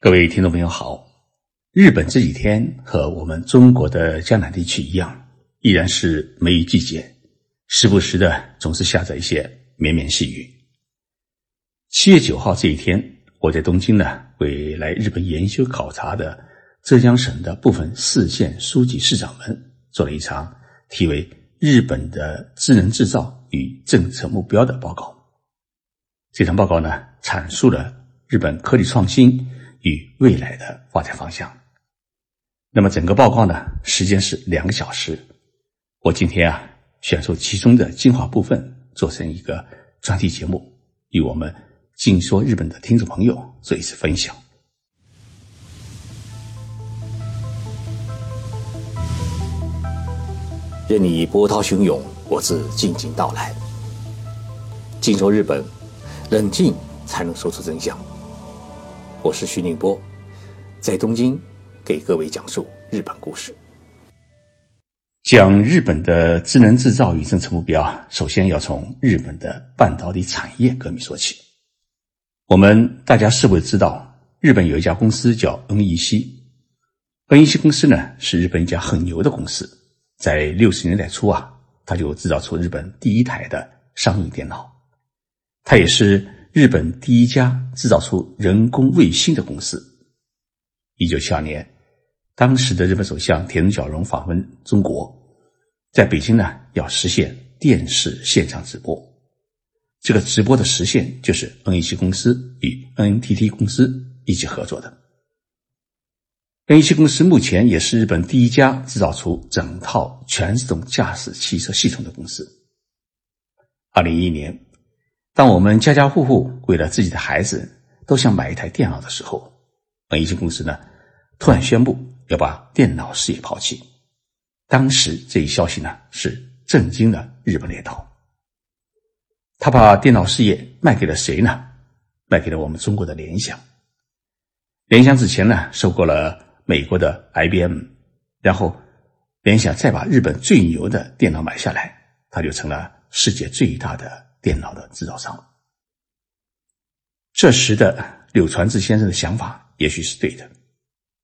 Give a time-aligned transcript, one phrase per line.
[0.00, 1.08] 各位听众朋友好，
[1.72, 5.26] 日本这几天和我们中国的江南地区一样，
[5.58, 7.16] 依然是梅雨季节，
[7.66, 10.48] 时不时的总是下着一些绵绵细雨。
[11.88, 13.02] 七月九号这一天，
[13.40, 16.38] 我在东京呢，为来日本研修考察的
[16.84, 20.56] 浙江省的部分市县书记市长们做了一场
[20.90, 21.26] 题为
[21.58, 25.12] 《日本的智能制造与政策目标》的报告。
[26.32, 27.92] 这场报告呢，阐述了
[28.28, 29.44] 日本科技创新。
[29.80, 31.50] 与未来的发展方向。
[32.70, 35.18] 那么整个报告呢，时间是两个小时。
[36.00, 36.62] 我今天啊，
[37.00, 39.64] 选出其中的精华部分，做成一个
[40.00, 40.62] 专题节目，
[41.10, 41.52] 与我们
[41.96, 44.36] 静说日本的听众朋友做一次分享。
[50.88, 53.54] 任你波涛汹涌，我自静静到来。
[55.00, 55.62] 静说日本，
[56.30, 56.74] 冷静
[57.06, 57.98] 才能说出真相。
[59.28, 60.00] 我是徐宁波，
[60.80, 61.38] 在东京
[61.84, 63.54] 给各位讲述日本故事。
[65.22, 71.36] 讲日本的智能制造与政策目标啊，首先要从日本的半导体产业革命说起。
[72.46, 79.68] 我们大家是否知道，日本有一家公司叫 NEC？NEC 公司呢是日本一家很牛的公司，
[80.16, 81.52] 在六十年代初啊，
[81.84, 84.72] 它就制造出日本第一台的商用电脑，
[85.64, 86.26] 它也是。
[86.58, 89.80] 日本第一家制造出人工卫星的公司。
[90.96, 91.64] 一九七二年，
[92.34, 95.16] 当时的日本首相田中角荣访问中国，
[95.92, 99.00] 在北京呢要实现电视现场直播。
[100.00, 103.88] 这个直播的实现就是 NEC 公司与 NTT 公司
[104.24, 104.98] 一起合作的。
[106.66, 112.66] NEC 公司目前也是日本第一家制造出整套全自动驾驶汽车系统的公司。
[113.92, 114.64] 二零一一年。
[115.38, 119.52] 当我们家家户户为了自己的孩子都想买一台电脑的时候，
[120.08, 120.76] 文艺公司呢
[121.38, 123.80] 突然宣布要把电脑事业抛弃。
[124.66, 128.04] 当时这一消息呢是震惊了日本列岛。
[129.60, 131.66] 他把电脑事业卖给了谁呢？
[132.26, 133.56] 卖给了我们中国的联想。
[134.86, 137.78] 联想之前呢收购了美国的 IBM，
[138.42, 138.76] 然后
[139.42, 141.96] 联想再把日本最牛的电脑买下来，
[142.28, 144.26] 他就成了世界最大的。
[144.40, 145.52] 电脑的制造商，
[147.32, 150.50] 这时的柳传志先生的想法也许是对的，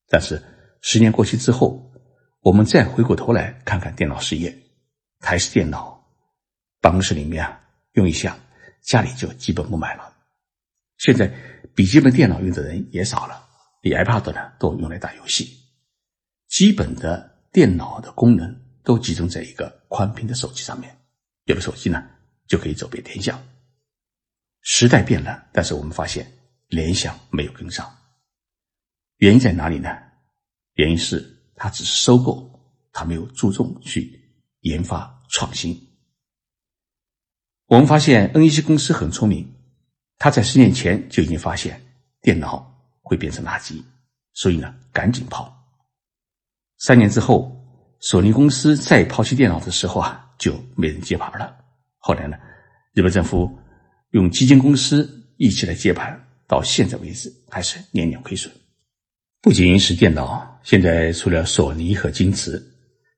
[0.08, 0.42] 但是
[0.80, 1.92] 十年过去之后，
[2.40, 4.56] 我们再回过头来看看电脑事业，
[5.20, 6.04] 台式电脑
[6.80, 7.60] 办公室里面啊
[7.92, 8.38] 用一下，
[8.82, 10.12] 家里就基本不买了。
[10.98, 11.32] 现在
[11.74, 13.48] 笔记本电脑用的人也少了，
[13.82, 15.58] 你 iPad 呢都用来打游戏，
[16.48, 20.96] 基本的电脑的功能都集中在一个宽屏的手机上面，
[21.44, 22.10] 有的手机呢。
[22.46, 23.40] 就可以走遍天下。
[24.62, 26.30] 时代变了，但是我们发现
[26.68, 27.90] 联想没有跟上。
[29.18, 29.90] 原因在哪里呢？
[30.74, 31.24] 原因是
[31.54, 32.50] 它只是收购，
[32.92, 34.20] 它没有注重去
[34.60, 35.80] 研发创新。
[37.66, 39.54] 我们发现 NEC 公司很聪明，
[40.18, 41.80] 他在十年前就已经发现
[42.20, 43.82] 电脑会变成垃圾，
[44.32, 45.50] 所以呢，赶紧抛。
[46.78, 51.63] 三年之后，索尼公司再抛弃电脑的时候啊，就没人接盘了。
[52.06, 52.36] 后来呢，
[52.92, 53.50] 日本政府
[54.10, 58.52] 用基金公司一起来接盘，到现在为止还是年年亏损。
[59.40, 62.62] 不仅是电脑，现在除了索尼和京瓷，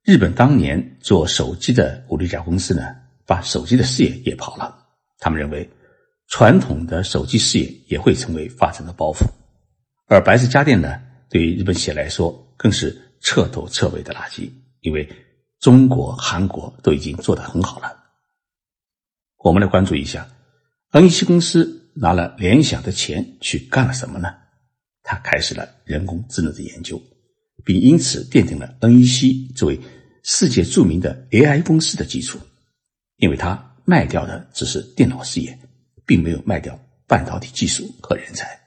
[0.05, 2.95] 日本当年做手机的五六家公司呢，
[3.27, 4.73] 把手机的事业也跑了。
[5.19, 5.69] 他们认为，
[6.29, 9.27] 传统的手机事业也会成为发展的包袱。
[10.07, 14.49] 而白色家电呢，对于日本企业来说，更是彻头彻尾的垃圾，
[14.83, 15.09] 因为
[15.59, 17.96] 中国、韩国都已经做得很好了。
[19.47, 20.29] 我们来关注一下
[20.91, 24.35] ，NEC 公司拿了联想的钱去干了什么呢？
[25.05, 27.01] 他开始了人工智能的研究，
[27.65, 29.79] 并因此奠定了 NEC 作为
[30.25, 32.41] 世界著名的 AI 公司的基础。
[33.19, 35.57] 因为他卖掉的只是电脑事业，
[36.05, 38.61] 并没有卖掉半导体技术和人才。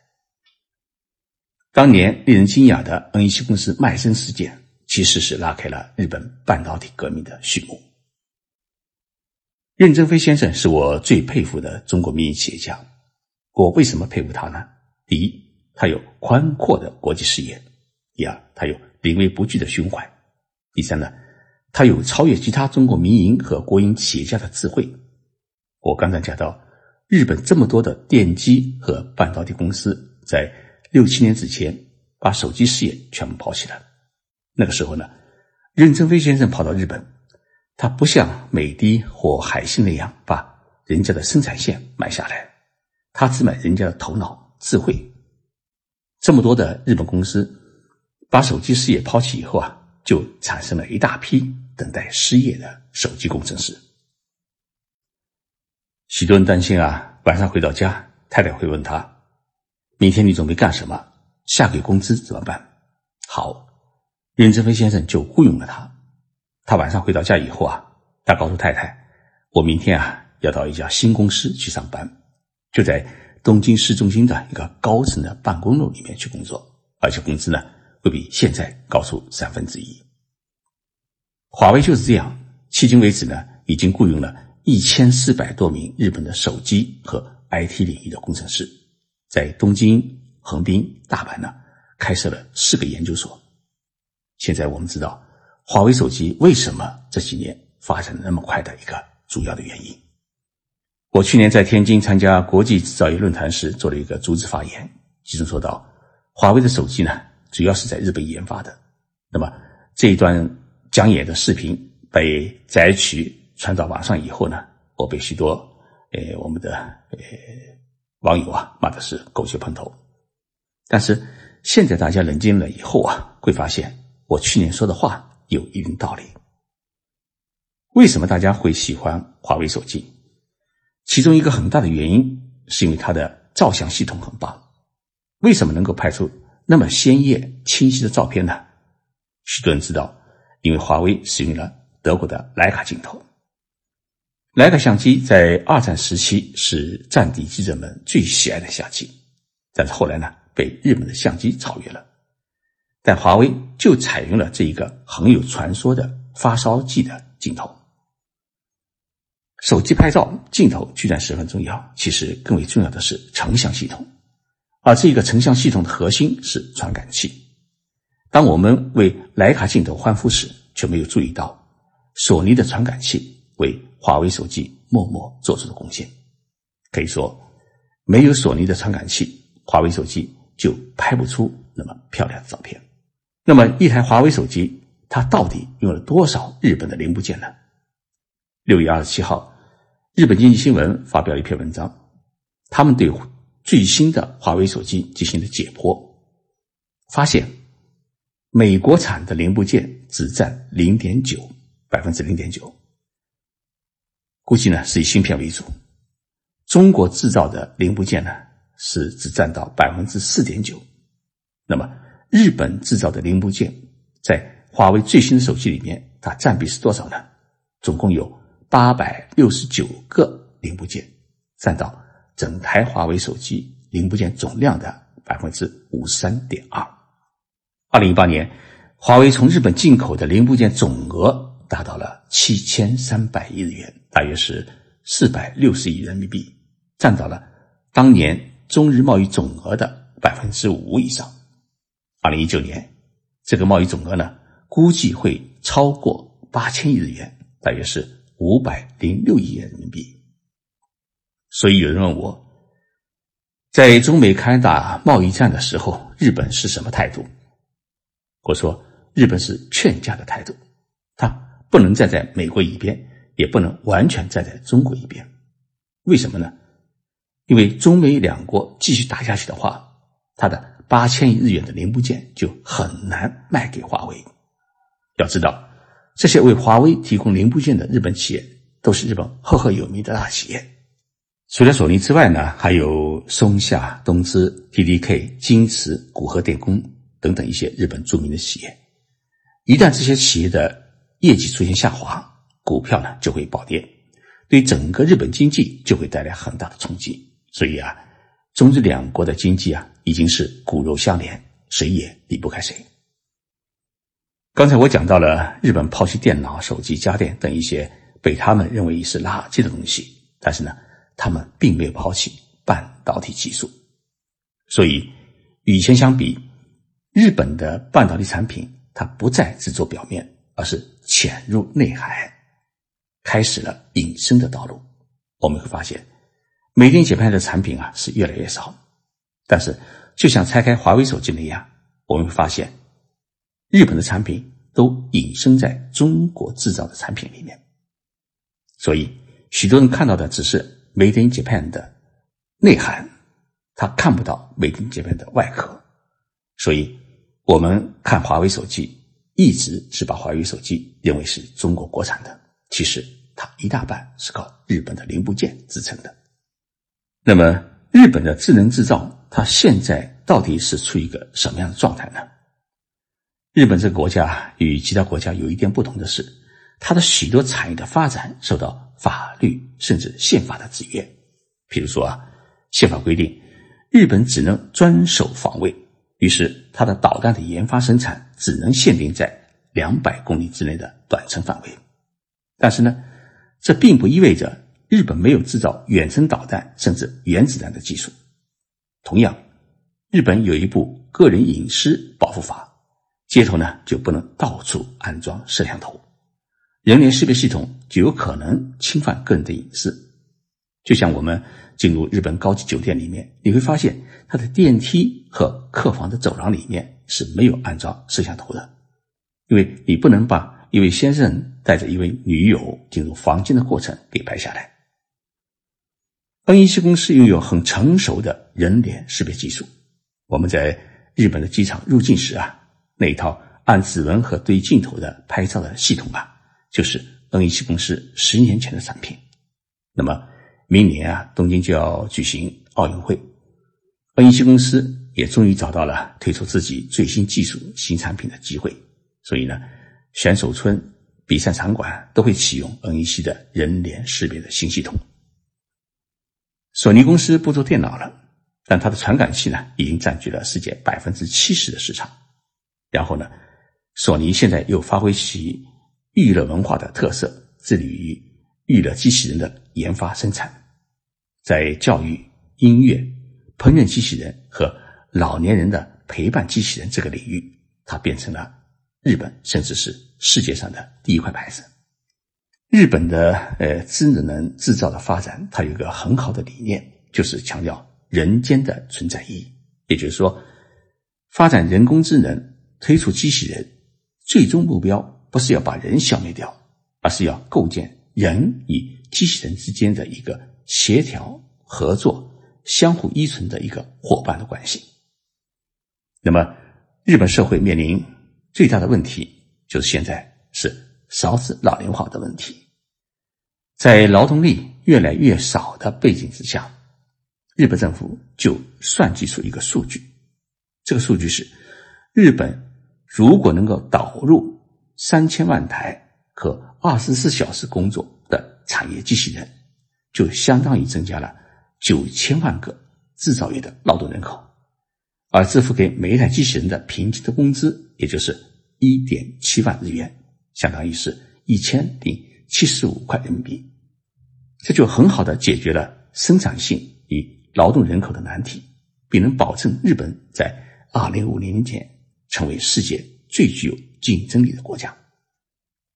[1.74, 4.58] 当年令人惊讶的 NEC 公司卖身事件，
[4.88, 7.82] 其实是拉开了日本半导体革命的序幕。
[9.80, 12.78] 任正非先生是我最佩服的中国民营企业家。
[13.54, 14.62] 我为什么佩服他呢？
[15.08, 15.34] 第一，
[15.74, 17.56] 他有宽阔的国际视野；
[18.14, 20.04] 第二，他有临危不惧的胸怀；
[20.74, 21.10] 第三呢，
[21.72, 24.86] 他有超越其他中国民营和国营企业家的智慧。
[25.80, 26.60] 我刚才讲到，
[27.08, 30.52] 日本这么多的电机和半导体公司在
[30.92, 31.74] 六七年之前
[32.20, 33.82] 把手机事业全部抛弃了。
[34.56, 35.10] 那个时候呢，
[35.74, 37.02] 任正非先生跑到日本。
[37.82, 40.46] 他不像美的或海信那样把
[40.84, 42.46] 人家的生产线买下来，
[43.14, 44.94] 他只买人家的头脑、智慧。
[46.20, 47.50] 这么多的日本公司
[48.30, 53.74] 把手机事业抛弃以后啊，就产生了一大批等待失业的手机工程师。
[56.10, 59.10] 许多人担心啊，晚上回到家，太太会问他
[59.98, 61.02] ：“明天你准备干什么？
[61.46, 62.62] 下个月工资怎么办？”
[63.26, 63.70] 好，
[64.36, 65.89] 任正非先生就雇佣了他。
[66.70, 67.84] 他晚上回到家以后啊，
[68.24, 69.08] 他告诉太太
[69.50, 72.22] ：“我明天啊要到一家新公司去上班，
[72.72, 73.08] 就在
[73.42, 76.64] 东京市中心的一个高层的办公楼里面去工作，
[77.00, 77.66] 而且工资呢
[78.04, 80.00] 会比现在高出三分之一。”
[81.50, 82.40] 华为就是这样，
[82.72, 88.70] 迄今为止呢已经雇佣了一千四百多名日本的手机和 IT 领域的工程师，
[89.28, 91.52] 在东京、横滨、大阪呢。
[91.98, 93.42] 开设了四个研究所。
[94.38, 95.22] 现在我们知道，
[95.72, 99.96] 华为手机为什么这几年发展那么快的一个主要的原因。
[101.12, 104.90] 我去年在天津参加国际制造业论坛时，做了一个主旨发言，
[105.24, 105.88] 其中说到，
[106.34, 107.22] 华为的手机呢，
[107.52, 108.76] 主要是在日本研发的。
[109.32, 109.54] 那么
[109.94, 110.58] 这一段
[110.90, 111.78] 讲演的视频
[112.10, 114.66] 被摘取传到网上以后呢，
[114.96, 115.50] 我被许多
[116.14, 116.76] 呃我们的
[117.12, 117.20] 呃
[118.22, 119.94] 网友啊骂的是狗血喷头，
[120.88, 121.22] 但是。
[121.62, 123.94] 现在大家冷静了以后啊，会发现
[124.28, 126.24] 我去年说的话有一定道理。
[127.94, 130.06] 为什么大家会喜欢华为手机？
[131.06, 134.72] 其中一个很大的原因是因为它的照相系统很棒。
[135.40, 136.32] 为什么能够拍出
[136.66, 138.66] 那么鲜艳清晰的照片呢？
[139.44, 140.16] 许多人知道，
[140.62, 143.22] 因为华为使用了德国的徕卡镜头。
[144.54, 149.10] 徕卡相机在二战时期是战地记者们最喜爱的相机，
[149.74, 150.36] 但是后来呢？
[150.56, 152.06] 被日本的相机超越了，
[153.02, 157.74] 但华为就采用了这一个很有传说的发烧计的镜头。
[159.62, 164.06] 手机拍照镜头居然十分重要，其实更为重要的是成像系统，
[164.82, 167.32] 而这一个成像系统的核心是传感器。
[168.30, 171.58] 当我们为徕卡镜头欢呼时，却没有注意到
[172.16, 176.10] 索尼的传感器为华为手机默默做出的贡献。
[176.92, 177.40] 可以说，
[178.04, 180.36] 没有索尼的传感器，华为手机。
[180.60, 182.78] 就拍不出那么漂亮的照片。
[183.50, 187.48] 那么一台华为手机，它到底用了多少日本的零部件呢？
[188.62, 189.52] 六月二十七号，
[190.14, 192.12] 日本经济新闻发表了一篇文章，
[192.70, 193.12] 他们对
[193.64, 196.00] 最新的华为手机进行了解剖，
[197.12, 197.50] 发现
[198.52, 201.40] 美国产的零部件只占零点九
[201.90, 202.72] 百分之零点九，
[204.44, 205.64] 估计呢是以芯片为主，
[206.68, 208.30] 中国制造的零部件呢？
[208.78, 210.80] 是只占到百分之四点九，
[211.66, 211.99] 那么
[212.30, 213.74] 日本制造的零部件
[214.22, 217.16] 在华为最新的手机里面，它占比是多少呢？
[217.82, 218.32] 总共有
[218.70, 221.08] 八百六十九个零部件，
[221.58, 222.00] 占到
[222.36, 226.86] 整台华为手机零部件总量的百分之五十三点二。
[227.90, 228.50] 二零一八年，
[228.96, 234.68] 华为从日本进口的零部件总额达到了七千三百亿日元，大约是
[235.04, 236.54] 四百六十亿人民币，
[236.98, 237.44] 占到了
[237.92, 238.40] 当年。
[238.70, 241.28] 中日贸易总额的百分之五以上，
[242.22, 242.96] 二零一九年
[243.44, 244.36] 这个贸易总额呢，
[244.68, 248.08] 估计会超过八千亿日元，大约是
[248.38, 250.06] 五百零六亿元人民币。
[251.50, 252.46] 所以有人问我，
[253.72, 257.26] 在中美开打贸易战的时候，日本是什么态度？
[258.44, 258.84] 我说，
[259.14, 260.56] 日本是劝架的态度，
[261.16, 261.30] 他
[261.70, 263.00] 不能站在美国一边，
[263.36, 265.28] 也不能完全站在中国一边。
[266.04, 266.52] 为什么呢？
[267.46, 269.92] 因为中美两国继续打下去的话，
[270.36, 274.18] 它的八千亿日元的零部件就很难卖给华为。
[275.18, 275.70] 要知道，
[276.16, 278.44] 这些为华为提供零部件的日本企业
[278.82, 280.66] 都是日本赫赫有名的大企业。
[281.48, 286.84] 除了索尼之外呢，还有松下、东芝、TDK、京瓷、古河电工
[287.20, 288.78] 等等一些日本著名的企业。
[289.66, 290.84] 一旦这些企业的
[291.20, 292.24] 业绩出现下滑，
[292.64, 293.88] 股票呢就会暴跌，
[294.48, 297.32] 对整个日本经济就会带来很大的冲击。
[297.52, 297.96] 所以啊，
[298.54, 301.40] 中日两国的经济啊，已经是骨肉相连，
[301.70, 302.76] 谁也离不开谁。
[304.56, 307.90] 刚才我讲到了日本抛弃电脑、手机、家电等一些
[308.20, 310.76] 被他们认为是垃圾的东西，但是呢，
[311.16, 313.70] 他们并没有抛弃半导体技术。
[314.68, 315.08] 所以，
[315.66, 316.40] 与以前相比，
[317.12, 322.34] 日本的半导体产品它不再只做表面，而是潜入内海，
[323.22, 324.82] 开始了隐身的道路。
[325.38, 326.04] 我们会发现。
[326.74, 328.74] 美电解派的产品啊是越来越少，
[329.48, 329.78] 但是
[330.20, 331.66] 就像拆开华为手机那样，
[332.06, 332.74] 我们会发现，
[333.70, 337.58] 日本的产品都隐身在中国制造的产品里面。
[338.78, 339.10] 所以，
[339.50, 340.60] 许多人看到的只是
[340.94, 341.94] made in Japan 的
[342.58, 343.10] 内涵，
[343.76, 345.82] 他看不到美电解拍的外壳。
[346.58, 347.00] 所以，
[347.46, 349.02] 我们看华为手机，
[349.36, 352.40] 一直是把华为手机认为是中国国产的，
[352.72, 353.02] 其实
[353.38, 356.14] 它一大半是靠日本的零部件支撑的。
[357.24, 362.20] 那么，日本的智能制造，他现在到底是处于一个什么样的状态呢？
[363.54, 366.26] 日本这个国家与其他国家有一点不同的是，
[366.80, 371.16] 它的许多产业的发展受到法律甚至宪法的制约。
[371.68, 372.20] 比如说啊，
[372.72, 373.42] 宪法规定，
[373.90, 375.76] 日本只能专守防卫，
[376.18, 379.36] 于是它的导弹的研发生产只能限定在
[379.74, 381.70] 两百公里之内的短程范围。
[382.58, 383.04] 但是呢，
[383.60, 388.12] 这并不意味着日本没有制造远程导弹甚至原子弹的技术。
[389.04, 389.36] 同样，
[390.12, 392.66] 日本有一部个人隐私保护法。
[393.28, 396.02] 街头呢就不能到处安装摄像头，
[396.82, 399.96] 人脸识别系统就有可能侵犯个人的隐私。
[400.84, 401.40] 就像我们
[401.78, 403.96] 进入日本高级酒店里面，你会发现
[404.28, 408.68] 它的电梯和客房的走廊里面是没有安装摄像头的，
[409.48, 414.72] 因为你不能把一位先生带着一位女友进入房间的过程给拍下来。
[416.50, 419.68] N 一七公司拥有很成熟的人脸识别技术，
[420.26, 420.76] 我们在
[421.14, 422.60] 日本的机场入境时啊。
[422.98, 426.28] 那一套按指纹和对镜头的拍照的系统啊，
[426.72, 429.16] 就是 N 一七公司十年前的产品。
[429.94, 430.28] 那么
[430.66, 433.16] 明年啊，东京就要举行奥运会
[434.16, 438.76] ，N 一七公司也终于找到了推出自己最新技术新产品的机会。
[439.22, 439.62] 所以呢，
[440.14, 440.82] 选手村、
[441.28, 444.96] 比赛场馆都会启用 N 一七的人脸识别的新系统。
[446.74, 448.14] 索尼公司不做电脑了，
[448.66, 452.10] 但它的传感器呢，已经占据了世界百分之七十的市场。
[452.92, 453.30] 然后呢，
[453.96, 455.64] 索尼现在又发挥其
[456.14, 458.24] 娱乐文化的特色，致力于
[458.66, 460.52] 娱乐机器人的研发生产，
[461.44, 462.24] 在教育、
[462.58, 462.96] 音乐、
[463.58, 464.74] 烹饪机器人和
[465.12, 467.44] 老年人的陪伴机器人这个领域，
[467.86, 468.54] 它变成了
[469.02, 471.64] 日本甚至是世界上的第一块牌子。
[472.70, 479.52] 日本的呃智能制造的发展，它有一个很好的理念，就是强调人间的存在意义，
[479.88, 480.42] 也就是说，
[481.30, 482.56] 发展人工智能。
[482.82, 483.70] 推出机器人，
[484.26, 486.56] 最终目标不是要把人消灭掉，
[487.02, 492.32] 而是要构建人与机器人之间的一个协调、合作、
[492.64, 494.82] 相互依存的一个伙伴的关系。
[496.22, 496.56] 那么，
[497.04, 498.02] 日本社会面临
[498.54, 499.30] 最大的问题，
[499.68, 500.74] 就是现在是
[501.10, 502.56] 少子老龄化的问题。
[503.78, 506.72] 在劳动力越来越少的背景之下，
[507.56, 510.02] 日本政府就算计出一个数据，
[510.84, 511.48] 这个数据是
[512.14, 512.66] 日本。
[513.12, 514.62] 如果能够导入
[514.96, 516.00] 三千万台
[516.36, 519.50] 可二十四小时工作的产业机器人，
[520.14, 521.34] 就相当于增加了
[521.80, 522.80] 九千万个
[523.18, 524.40] 制造业的劳动人口，
[525.32, 528.40] 而支付给每一台机器人的平均的工资，也就是
[528.78, 530.19] 一点七万日元，
[530.54, 533.64] 相当于是一千零七十五块人民币，
[534.60, 538.62] 这就很好的解决了生产性与劳动人口的难题，
[539.10, 540.54] 并能保证日本在
[540.92, 541.90] 二零五零年前。
[542.32, 544.96] 成为世界最具有竞争力的国家。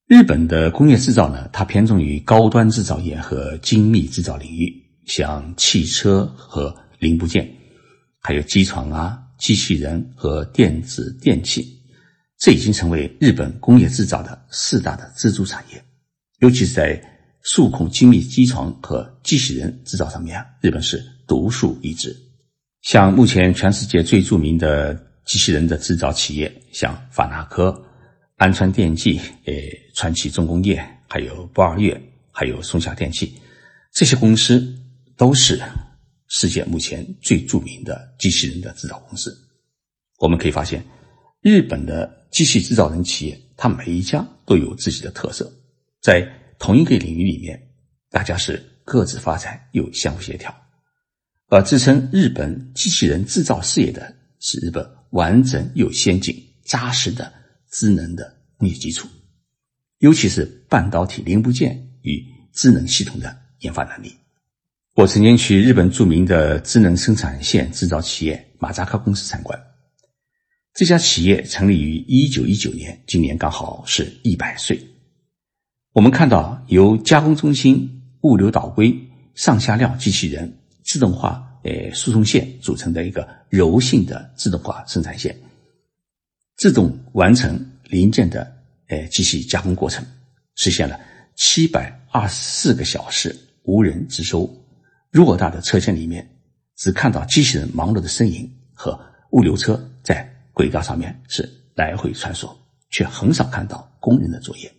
[0.08, 4.74] 日本的工业制造呢，它偏重于高端制造业和精密制造领域，
[5.06, 7.48] 像汽车和零部件，
[8.20, 11.73] 还有机床啊、机器人和电子电器，
[12.44, 15.82] 这已经成为日本工业制造的四大的支柱产业。
[16.40, 17.02] 尤其是在
[17.42, 22.14] 数控精密机床和机器人制造上面啊，日本是独树一帜。
[22.82, 25.12] 像目前全世界最著名的。
[25.26, 27.82] 机器人的制造企业，像法纳科、
[28.36, 29.54] 安川电机、呃
[29.94, 31.98] 传奇重工业，还有博二月，
[32.30, 33.34] 还有松下电器，
[33.94, 34.62] 这些公司
[35.16, 35.62] 都是
[36.28, 39.34] 世界目前最著名的机器人的制造公司。
[40.20, 40.84] 我们可以发现，
[41.40, 45.50] 日本的机器制造人企业，它每一家都有自己的特色，
[46.02, 46.28] 在
[46.60, 47.58] 同一个领域里面，
[48.10, 50.54] 大家是各自发展又相互协调，
[51.48, 54.86] 而支撑日本机器人制造事业的是日本。
[55.14, 56.36] 完整又先进、
[56.66, 57.32] 扎实的
[57.70, 59.08] 智能的工业基础，
[60.00, 62.20] 尤其是半导体零部件与
[62.52, 64.12] 智能系统的研发能力。
[64.96, 69.73] 我曾经去日本著名的智能生产线制造企业马扎克公司参观。
[70.74, 74.80] 这家企业成立于一九一九年，今年刚好是一百岁。
[75.92, 81.50] 我们看到由加工中心、物流导归、上下料机器人、自动化。
[81.64, 85.34] 呃，输送线组成的一个柔性的自动化生产线，
[86.58, 88.54] 自动完成零件的
[88.90, 90.06] 呃机器加工过程，
[90.56, 91.00] 实现了
[91.38, 94.42] 七百二十四个小时无人值收。
[95.14, 96.30] 偌大的车间里面，
[96.76, 99.00] 只看到机器人忙碌的身影和
[99.32, 102.50] 物流车在轨道上面是来回穿梭，
[102.90, 104.72] 却很少看到工人的作业。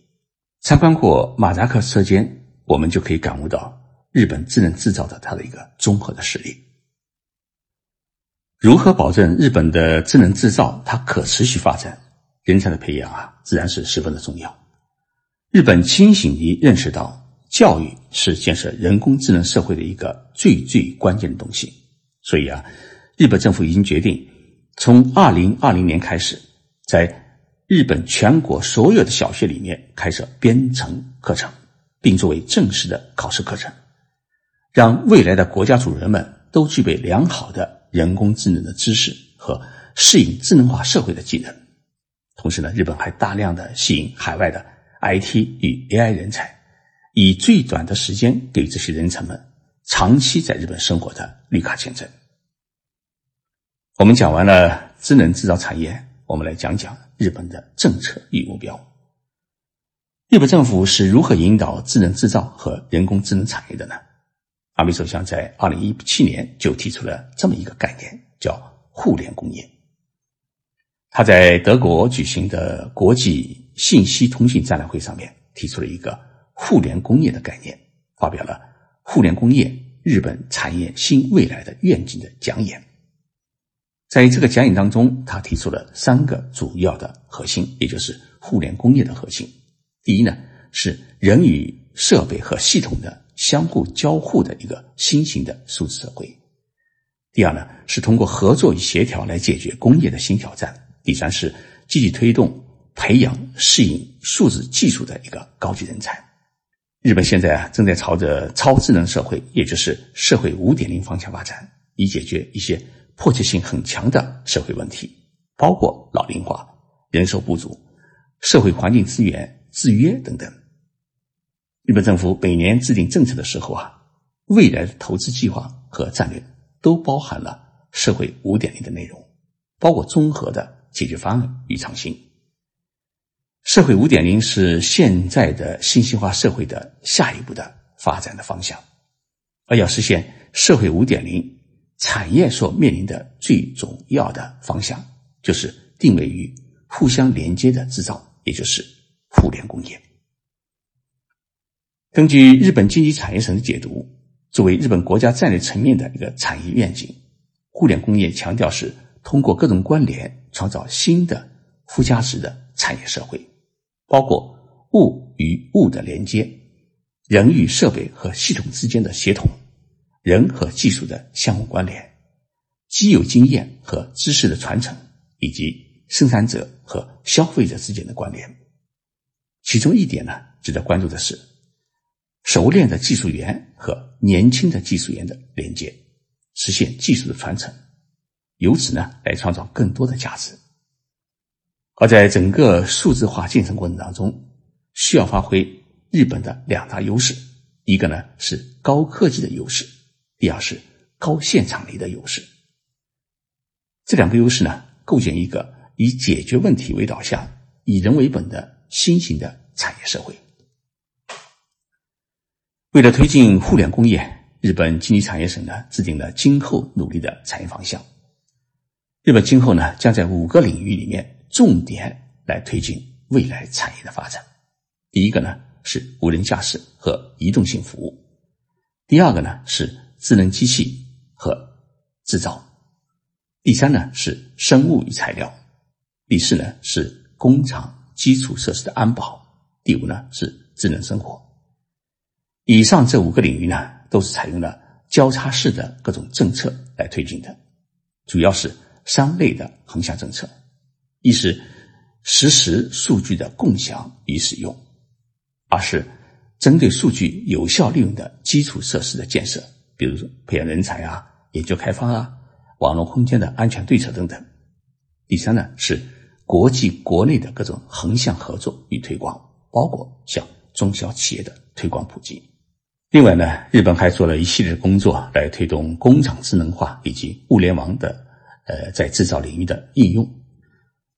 [0.61, 3.79] 参观过马扎克车间，我们就可以感悟到
[4.11, 6.55] 日本智能制造的它的一个综合的实力。
[8.57, 12.01] 如何保证日本的智能制造它可持续发展？
[12.43, 14.57] 人才的培养啊，自然是十分的重要。
[15.51, 21.73] 日本清醒地认识到，教育是建设人工智能社会的一个最最关键的东西。
[22.21, 22.63] 所以啊，
[23.17, 24.27] 日本政府已经决定，
[24.77, 26.39] 从二零二零年开始，
[26.85, 27.23] 在
[27.67, 31.49] 日本全国所有的小学里面开设编程课程，
[32.01, 33.71] 并作为正式的考试课程，
[34.71, 39.59] 让未来的国家主人们都具备良好的人工智能的知识和
[39.95, 41.55] 适应智能化社会的技能。
[42.35, 44.63] 同时呢，日本还大量的吸引海外的
[45.01, 46.53] IT 与 AI 人才，
[47.13, 49.41] 以最短的时间给这些人才们
[49.85, 52.07] 长期在日本生活的绿卡签证。
[53.97, 58.77] 我们讲完了智能制造产业，我们来讲讲日本的政策与目标。
[60.27, 63.95] 日本政府是如何引导智能制造和人工智能产业的呢？
[64.73, 68.61] 安倍首相在二零一七年就提出了这么一个概念，叫
[68.91, 69.65] “互联工业”。
[71.09, 76.19] 他在德国举行的国际信息通信展览会上面提出了一个
[76.51, 77.79] 互联工业的概念，
[78.17, 78.59] 发表了
[79.03, 79.73] “互联工业
[80.03, 82.83] 日本产业新未来的愿景”的讲演。
[84.09, 89.49] 在这个讲演当中，他提出了三个主要的核心，也就是互联工业的核心。
[90.03, 90.37] 第一呢，
[90.71, 96.27] 是人与设备和系统的相互交互的一个新型的数字社会；
[97.33, 100.73] 第二呢，是通过合作与协调来解决工业的新挑战。
[101.03, 101.53] 第三是
[101.87, 106.23] 积极推动培养适应数字技术的一个高级人才。
[107.01, 112.81] 日本现在啊正在朝着超智能社会，也就是社会五点零方向发展，以解决一些
[113.15, 115.15] 迫切性很强的社会问题，
[115.57, 116.67] 包括老龄化、
[117.09, 117.79] 人手不足、
[118.41, 120.51] 社会环境资源制约等等。
[121.83, 124.01] 日本政府每年制定政策的时候啊，
[124.45, 126.41] 未来的投资计划和战略
[126.81, 129.21] 都包含了社会五点零的内容，
[129.79, 130.75] 包括综合的。
[130.95, 132.17] 解决方案与创新。
[133.63, 138.79] 社会五点零是现在的信息化社会的下一步的发展的方向，
[139.65, 141.54] 而要实现社会五点零，
[141.97, 145.03] 产业所面临的最重要的方向
[145.41, 146.53] 就是定位于
[146.87, 148.85] 互相连接的制造，也就是
[149.29, 150.01] 互联工业。
[152.11, 154.07] 根据日本经济产业省的解读，
[154.51, 157.13] 作为日本国家战略层面的一个产业愿景，
[157.69, 158.93] 互联工业强调是。
[159.27, 161.49] 通过各种关联，创造新的
[161.87, 163.43] 附加值的产业社会，
[164.05, 164.55] 包括
[164.93, 166.47] 物与物的连接、
[167.27, 169.49] 人与设备和系统之间的协同、
[170.25, 172.03] 人和技术的相互关联、
[172.89, 174.97] 既有经验和知识的传承，
[175.37, 178.57] 以及生产者和消费者之间的关联。
[179.61, 181.39] 其中一点呢，值得关注的是，
[182.41, 185.95] 熟练的技术员和年轻的技术员的连接，
[186.55, 187.71] 实现技术的传承。
[188.57, 190.57] 由此呢，来创造更多的价值。
[191.97, 194.49] 而在整个数字化进程过程当中，
[194.95, 197.35] 需要发挥日本的两大优势：
[197.83, 199.87] 一个呢是高科技的优势，
[200.45, 200.79] 第二是
[201.17, 202.47] 高现场力的优势。
[204.05, 207.51] 这两个优势呢，构建一个以解决问题为导向、
[207.83, 210.35] 以人为本的新型的产业社会。
[212.91, 217.99] 为了推进互联工业，日本经济产业省呢制定了今后努力的产业方向。
[219.23, 224.43] 日本今后呢，将在五个领域里面重点来推进未来产业的发展。
[225.09, 228.23] 第一个呢是无人驾驶和移动性服务，
[229.07, 231.77] 第二个呢是智能机器和
[232.23, 232.63] 制造，
[233.63, 235.53] 第三呢是生物与材料，
[236.27, 239.45] 第四呢是工厂基础设施的安保，
[239.83, 241.41] 第五呢是智能生活。
[242.65, 247.55] 以上这五个领域呢，都是采用了交叉式的各种政策来推进的，
[248.25, 248.71] 主要是。
[249.07, 250.49] 三类的横向政策，
[251.21, 251.61] 一是
[252.23, 254.75] 实时数据的共享与使用，
[255.67, 256.03] 二是
[256.57, 259.63] 针对数据有效利用的基础设施的建设，
[259.97, 262.33] 比如说培养人才啊、研究开发啊、
[262.79, 264.45] 网络空间的安全对策等等。
[265.27, 266.01] 第三呢是
[266.45, 269.39] 国际国内的各种横向合作与推广，
[269.71, 272.43] 包括向中小企业的推广普及。
[273.11, 278.23] 另外呢，日本还做了一系列工作来推动工厂智能化以及物联网的。
[278.67, 280.27] 呃，在制造领域的应用，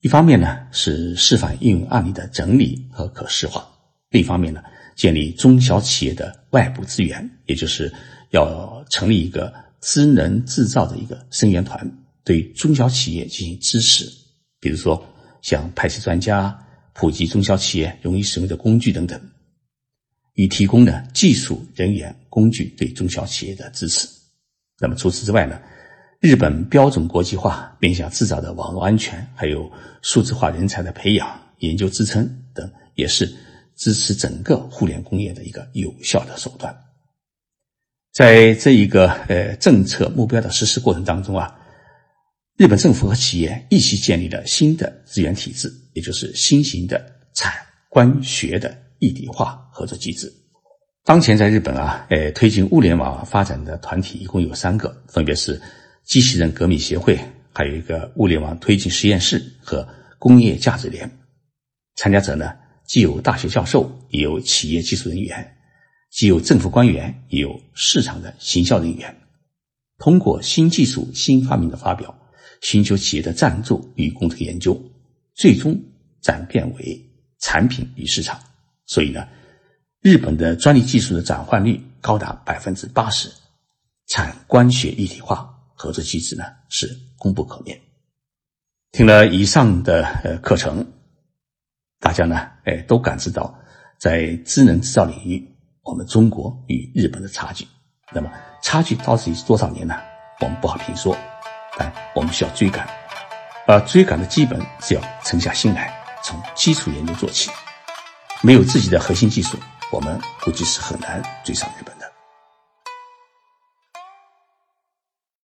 [0.01, 3.65] 一方面呢是示范应用案例的整理和可视化，
[4.09, 4.61] 另一方面呢
[4.97, 7.89] 建立中小企业的外部资源，也就是
[8.29, 11.89] 要成立一个智能制造的一个生源团，
[12.23, 14.11] 对中小企业进行支持，
[14.59, 15.05] 比如说
[15.41, 19.21] 像派系专家、普及中小企业容易使用的工具等等，
[20.33, 24.07] 以提供呢技术人员、工具对中小企业的支持。
[24.79, 25.59] 那么除此之外呢，
[26.19, 33.31] 日本标准国际化、面向制造的网络安全，还有数字化人才的培养、研究支撑等，也是
[33.75, 36.75] 支持整个互联工业的一个有效的手段。
[38.17, 41.55] 在这一个呃政策目标的实施过程当中啊，
[42.57, 46.99] 日本政府和企业一起建立了新的资源体制，也就是新型的
[47.35, 47.53] 产
[47.89, 50.33] 官学的一体化合作机制。
[51.03, 55.61] 当前在日本啊，呃，推进物联网发展的团体一共有三个，分别是
[56.03, 57.19] 机器人革命协会，
[57.53, 61.07] 还有一个物联网推进实验室和工业价值联。
[61.95, 62.51] 参加者呢，
[62.83, 65.53] 既有大学教授，也有企业技术人员。
[66.09, 69.15] 既有政府官员，也有市场的行销人员，
[69.97, 72.17] 通过新技术、新发明的发表，
[72.61, 74.81] 寻求企业的赞助与共同研究，
[75.33, 75.79] 最终
[76.21, 78.39] 转变为产品与市场。
[78.85, 79.27] 所以呢，
[80.01, 83.29] 日本的专利技术的转换率高达百分之八十，
[84.07, 87.79] 产官学一体化合作机制呢是功不可没。
[88.91, 90.93] 听了以上的呃课程，
[91.99, 93.59] 大家呢哎都感知到，
[93.99, 95.53] 在智能制造领域。
[95.87, 97.65] 我们中国与日本的差距，
[98.11, 98.29] 那么
[98.61, 99.95] 差距到底是多少年呢？
[100.41, 101.15] 我们不好评说，
[101.77, 102.85] 但我们需要追赶，
[103.65, 107.49] 而追赶的基本是要沉下心来，从基础研究做起。
[108.41, 109.57] 没有自己的核心技术，
[109.89, 111.96] 我们估计是很难追上日本。